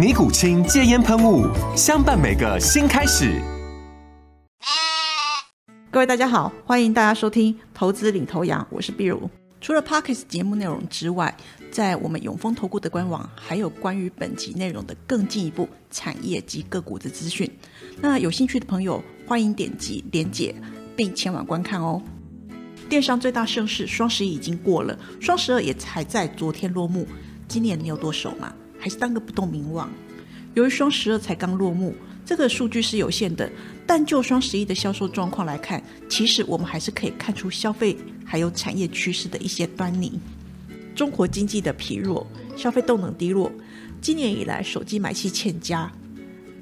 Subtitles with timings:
[0.00, 1.46] 尼古清戒烟喷雾，
[1.76, 3.38] 相伴每个新开始。
[5.90, 9.28] 各位大家好，欢迎大家收听《投资领头羊》，我是碧如。
[9.60, 11.36] 除了 Parkes 节目内容之外，
[11.70, 17.50] 在我们永丰投顾的官网，还有关于本集内容的更进一步产业及个股的资讯。
[18.00, 20.54] 那有兴趣的朋友，欢迎点击连结
[20.96, 22.00] 并前往观看哦。
[22.88, 27.06] 电商最大盛事双十一已经过了，双十二也才在昨天落幕。
[27.46, 28.50] 今年你有多熟吗？
[28.80, 29.88] 还是当个不动明王。
[30.54, 31.94] 由于双十二才刚落幕，
[32.26, 33.48] 这个数据是有限的。
[33.86, 40.18] 但就双十一的销售状况来看，其实我们还是可以看出消费还有产业趋势的一些端倪。
[40.94, 43.50] 中国经济的疲弱，消费动能低落，
[44.00, 45.90] 今年以来手机买气欠佳。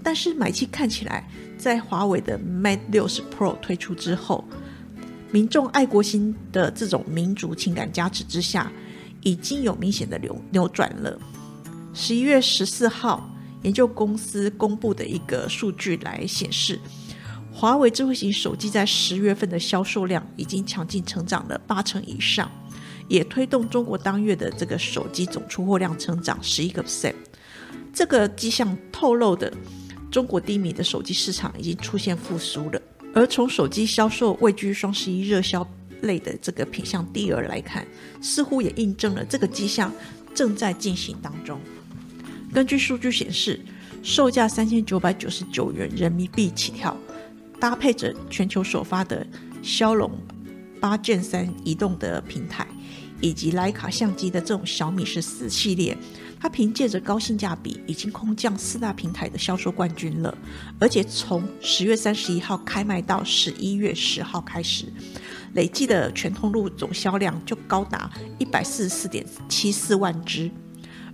[0.03, 4.45] 但是买气看起来，在华为的 Mate 六十 Pro 推出之后，
[5.31, 8.73] 民众爱国心的这种民族情感加持之下，
[9.23, 11.19] 已经有明显的扭扭转了。
[11.94, 13.28] 十一月十四号，
[13.62, 16.78] 研究公司公布的一个数据来显示，
[17.53, 22.50] 华为智慧型手机在十月份的销售量已经强劲成长了八成以上，
[23.09, 27.15] 也推动中国当月的这个手机总出货量成长十一个 percent。
[27.93, 29.53] 这个迹象透露的，
[30.10, 32.81] 中国低迷的手机市场已经出现复苏了。
[33.12, 35.66] 而从手机销售位居双十一热销
[36.03, 37.84] 类的这个品相第二来看，
[38.21, 39.93] 似乎也印证了这个迹象
[40.32, 41.59] 正在进行当中。
[42.53, 43.60] 根据数据显示，
[44.03, 46.97] 售价三千九百九十九元人民币起跳，
[47.60, 49.26] 搭配着全球首发的
[49.62, 50.10] 骁龙
[50.81, 52.66] 八 Gen 三移动的平台，
[53.20, 55.97] 以及徕卡相机的这种小米十四系列，
[56.41, 60.36] 它凭借着高性价比，已经空降四大平台的销售冠军了。
[60.80, 64.86] 而且从十月三十一号开卖到十一月十号开始，
[65.53, 70.50] 累计的全通路总销量就高达一百四十四点七四万只。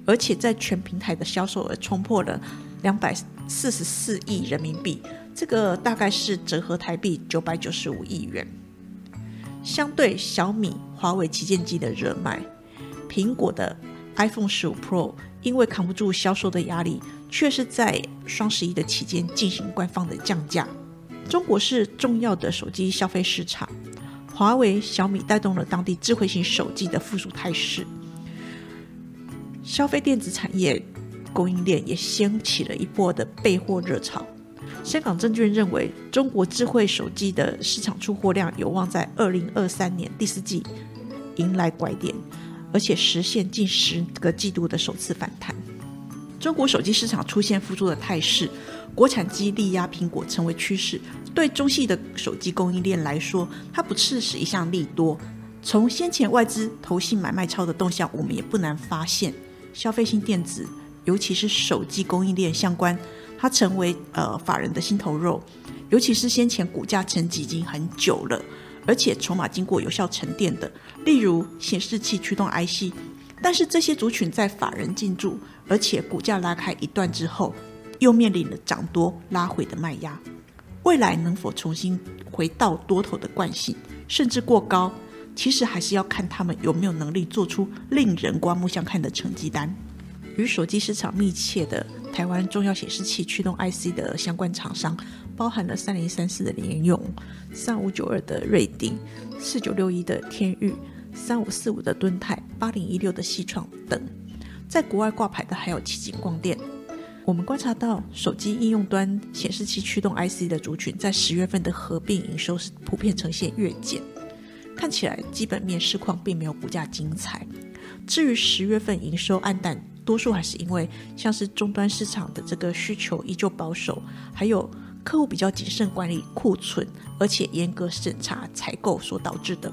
[0.06, 2.40] 而且在全平台的销售额冲破了
[2.82, 3.14] 两百
[3.48, 5.00] 四十四亿人民币，
[5.34, 8.46] 这个大概是折合台币九百九十五亿元。
[9.62, 12.38] 相对小米、华为旗舰机的热卖，
[13.08, 13.74] 苹果的
[14.16, 17.00] iPhone 十五 Pro 因为扛不住销售的压力，
[17.30, 20.68] 却是在双十一的期间进行官方的降价。
[21.28, 23.66] 中国是重要的手机消费市场，
[24.34, 27.86] 华为、小米带动了当地智慧型手机的复苏态势。
[29.64, 30.80] 消费电子产业
[31.32, 34.24] 供应链也掀起了一波的备货热潮。
[34.84, 40.62] 香港证券认为，中国智慧手机的市场出货量有望在二零二三年第四季
[41.36, 42.14] 迎来拐点，
[42.72, 45.54] 而且实现近十个季度的首次反弹。
[46.38, 48.48] 中国手机市场出现复苏的态势，
[48.94, 51.00] 国产机力压苹果成为趋势。
[51.34, 55.18] 对中系的手机供应链来说，它不是是一项利多。
[55.62, 59.32] 从先前外资投信买卖超的动向，我们也不难发现。
[59.74, 60.66] 消费性电子，
[61.04, 62.98] 尤其是手机供应链相关，
[63.36, 65.42] 它成为呃法人的心头肉。
[65.90, 68.40] 尤其是先前股价沉积已经很久了，
[68.86, 70.72] 而且筹码经过有效沉淀的，
[71.04, 72.92] 例如显示器驱动 IC。
[73.42, 77.54] 但是这些族群在法人进驻，而且股价拉开一段之后，
[77.98, 80.18] 又面临了涨多拉回的卖压。
[80.84, 81.98] 未来能否重新
[82.30, 83.76] 回到多头的惯性，
[84.08, 84.90] 甚至过高？
[85.34, 89.74] 其实还是要看他们有没有能力做出令人刮目相看的成绩单。
[90.36, 94.96] 与手机市场密切的台湾重要显示器驱动 IC 的相关厂商，
[95.36, 97.00] 包含了三零三四的联用、
[97.52, 98.98] 三五九二的瑞鼎、
[99.38, 100.74] 四九六一的天域、
[101.12, 104.00] 三五四五的敦泰、八零一六的西创等。
[104.68, 106.58] 在国外挂牌的还有奇景光电。
[107.24, 114.02] 我们观察到，手机应用端显示器驱动 IC 的族群，在十月份的合并营收是普遍呈现月减。
[114.76, 117.46] 看起来基本面市况并没有股价精彩。
[118.06, 124.02] 至于十月份营收暗淡，多数还是因为像是终端市场的这个需求依旧保守，
[124.34, 124.70] 还有
[125.02, 126.86] 客户比较谨慎管理库存，
[127.18, 129.72] 而且严格审查采购所导致的。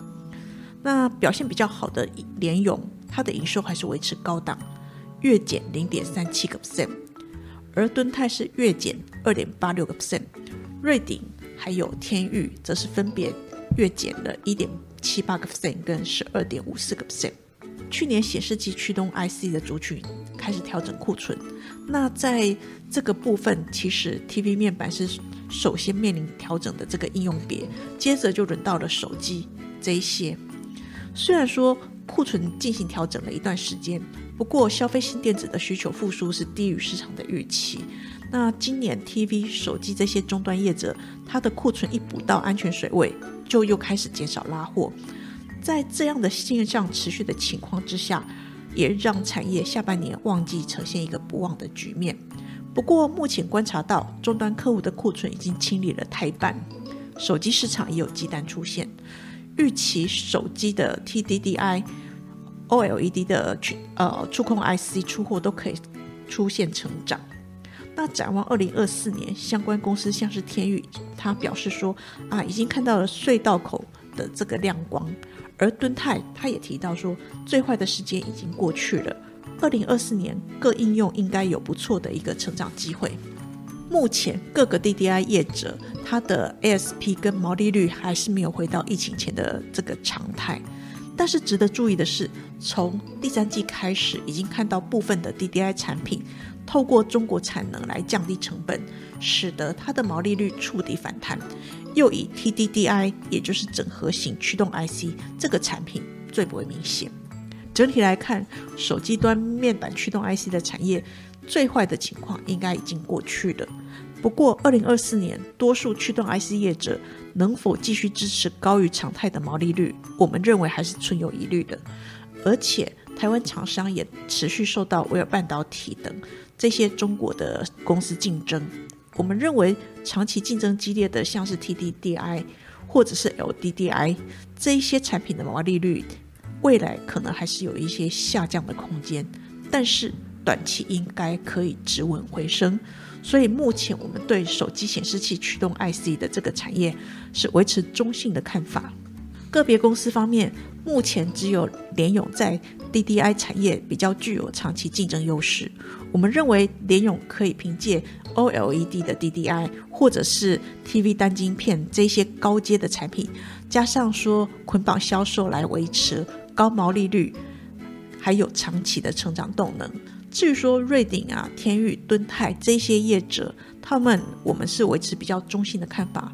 [0.82, 2.08] 那表现比较好的
[2.40, 4.58] 联咏，它的营收还是维持高档，
[5.20, 6.90] 月减零点三七个 percent，
[7.76, 10.24] 而敦泰是月减二点八六个 percent，
[10.82, 11.22] 瑞鼎
[11.58, 13.34] 还有天域则是分别
[13.78, 14.70] 月减了一点
[15.02, 17.34] 七八个 percent 跟十二点五四个 percent。
[17.90, 20.02] 去年显示器驱动 IC 的族群
[20.38, 21.38] 开始调整库存，
[21.88, 22.56] 那在
[22.90, 25.20] 这个部分，其实 TV 面板是
[25.50, 27.68] 首先面临调整的这个应用别，
[27.98, 29.50] 接着就轮到了手机
[29.82, 30.38] 这一些。
[31.14, 34.02] 虽然说库存进行调整了一段时间，
[34.38, 37.86] 不过消费性电子的需求复苏是低于市场的预期。
[38.32, 43.14] 那今年 TV、手机这些终端业者，它的库存一补到安全水位，
[43.48, 44.92] 就又开始减少拉货。
[45.62, 48.26] 在这样的现象持续的情况之下，
[48.74, 52.18] 也让产业下半年旺季呈现一个不旺的局面。
[52.74, 56.58] 不过，目前观察到终端客户的库存已经清理了太半，
[57.18, 58.90] 手机市场也有鸡蛋出现，
[59.62, 61.84] 预期手机的 TDDI、
[62.68, 63.60] OLED 的
[63.96, 65.76] 呃触控 IC 出货都可以
[66.28, 67.22] 出现成长。
[67.96, 70.84] 那展望二零二四年，相关公司像是天宇，
[71.16, 71.96] 他表示说
[72.30, 73.86] 啊，已经看到了隧道口
[74.16, 75.08] 的这个亮光。
[75.58, 77.16] 而敦泰他也提到说，
[77.46, 79.16] 最坏的时间已经过去了，
[79.62, 83.16] 二零二四年各应用应该有不错的一个成长机会。
[83.92, 90.62] 目前各个 DDI 业者，它的 ASP 跟毛利率还是没有回到疫情前的这个常态。
[91.18, 96.24] 但是值得注意的是，从第三季开始，已经看到部分的 DDI 产品
[96.66, 98.82] 透过中国产能来降低成本，
[99.20, 101.38] 使得它的毛利率触底反弹。
[101.94, 105.08] 又以 TDDI，也就是整合型驱动 IC
[105.38, 106.02] 这个产品
[106.32, 107.12] 最不为明显。
[107.74, 108.46] 整体来看，
[108.78, 111.04] 手机端面板驱动 IC 的产业
[111.48, 113.68] 最坏的情况应该已经过去了。
[114.22, 117.00] 不过，二零二四年多数驱动 IC 业者
[117.34, 121.78] 能否继续支持高于常态的毛利率，我们认为还是存有疑虑的。
[122.46, 126.14] 而且，台湾厂商也持续受到威尔半导体等
[126.58, 128.62] 这些中国的公司竞争。
[129.16, 132.44] 我们认为，长期竞争激烈的像是 TDDI
[132.88, 134.16] 或者是 LDDI
[134.56, 136.06] 这一些产品的毛利率，
[136.62, 139.26] 未来可能还是有一些下降的空间，
[139.72, 142.80] 但是短期应该可以止稳回升。
[143.24, 146.96] 所以目前我们对手机显示器驱动 IC 的这个产业
[147.34, 148.92] 是维持中性的看法。
[149.52, 150.52] 个别公司方面，
[150.86, 152.60] 目前只有联咏在
[152.92, 155.70] DDI 产业比较具有长期竞争优势。
[156.12, 158.02] 我们认为联咏可以凭借
[158.34, 163.30] OLED 的 DDI 或者是 TV 单晶片这些高阶的产品，
[163.70, 167.34] 加上说捆绑销售来维持高毛利率，
[168.20, 169.92] 还有长期的成长动能。
[170.32, 176.32] 至于说瑞鼎啊、天宇、敦泰这些业者，他们我们是维持比较中性的看法。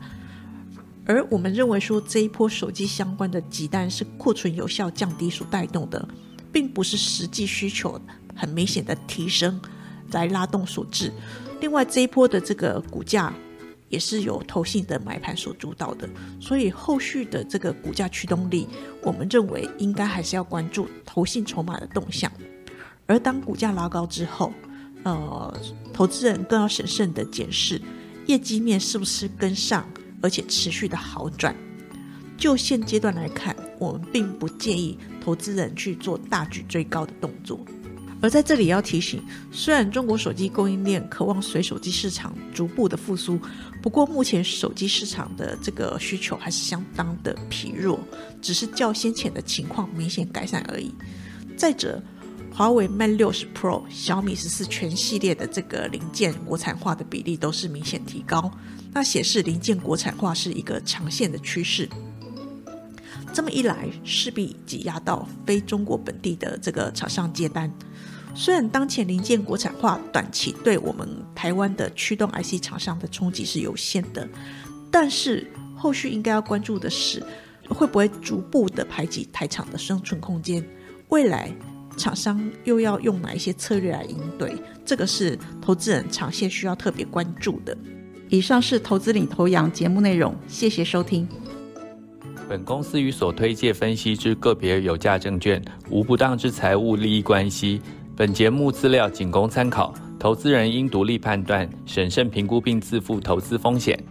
[1.04, 6.08] 而我们认为说这一波手机相关的急单是库存有效降低所带动的，
[6.52, 8.00] 并不是实际需求
[8.36, 9.60] 很明显的提升
[10.12, 11.12] 来拉动所致。
[11.60, 13.34] 另外，这一波的这个股价
[13.90, 16.08] 也是由投信的买盘所主导的，
[16.40, 18.68] 所以后续的这个股价驱动力，
[19.02, 22.32] 我们认为应该还是要关注投信筹码的动向。
[23.08, 24.54] 而当股价拉高之后，
[25.04, 25.60] 呃，
[25.94, 27.82] 投资人更要审慎的检视
[28.28, 29.88] 业绩面是不是跟上，
[30.22, 31.56] 而且持续的好转。
[32.38, 37.60] 就现阶段来看，我们并不建议投资人去做大举追高的动作。
[38.20, 43.40] 而在这里要提醒，虽然中国手机供应链渴望随手机市场逐步的复苏，
[43.82, 48.00] 不过目前手机市场的这个需求还是相当的疲弱，
[48.42, 50.94] 只是较先前的情况明显改善而已。
[51.56, 52.02] 再者，
[52.58, 58.52] 华为 Mate 六十 Pro、小米十四全系列的这个零件国产化的比例都是明显提高，
[58.92, 61.88] 那显示零件国产化是一个长线的趋势。
[63.32, 67.72] 这么一来，势必挤压到非中国本地的这个厂商接单。
[68.34, 74.28] 虽然当前零件国产化短期对我们台湾的驱动 IC 厂商的冲击是有限的，
[74.90, 77.24] 但是后续应该要关注的是，
[77.70, 80.68] 会不会逐步的排挤台厂的生存空间？
[81.10, 81.56] 未来
[81.98, 84.56] 厂商又要用哪一些策略来应对？
[84.86, 87.76] 这个是投资人长线需要特别关注的。
[88.30, 91.28] 以上是投资领头羊节目内容，谢谢收听。
[92.48, 97.82] 本公司与所推介分析之个别有价证券无不当之财务利益关系。
[98.16, 104.02] 本节目资料仅供参考，投资人应独立判断、审慎评估并自负投资风险。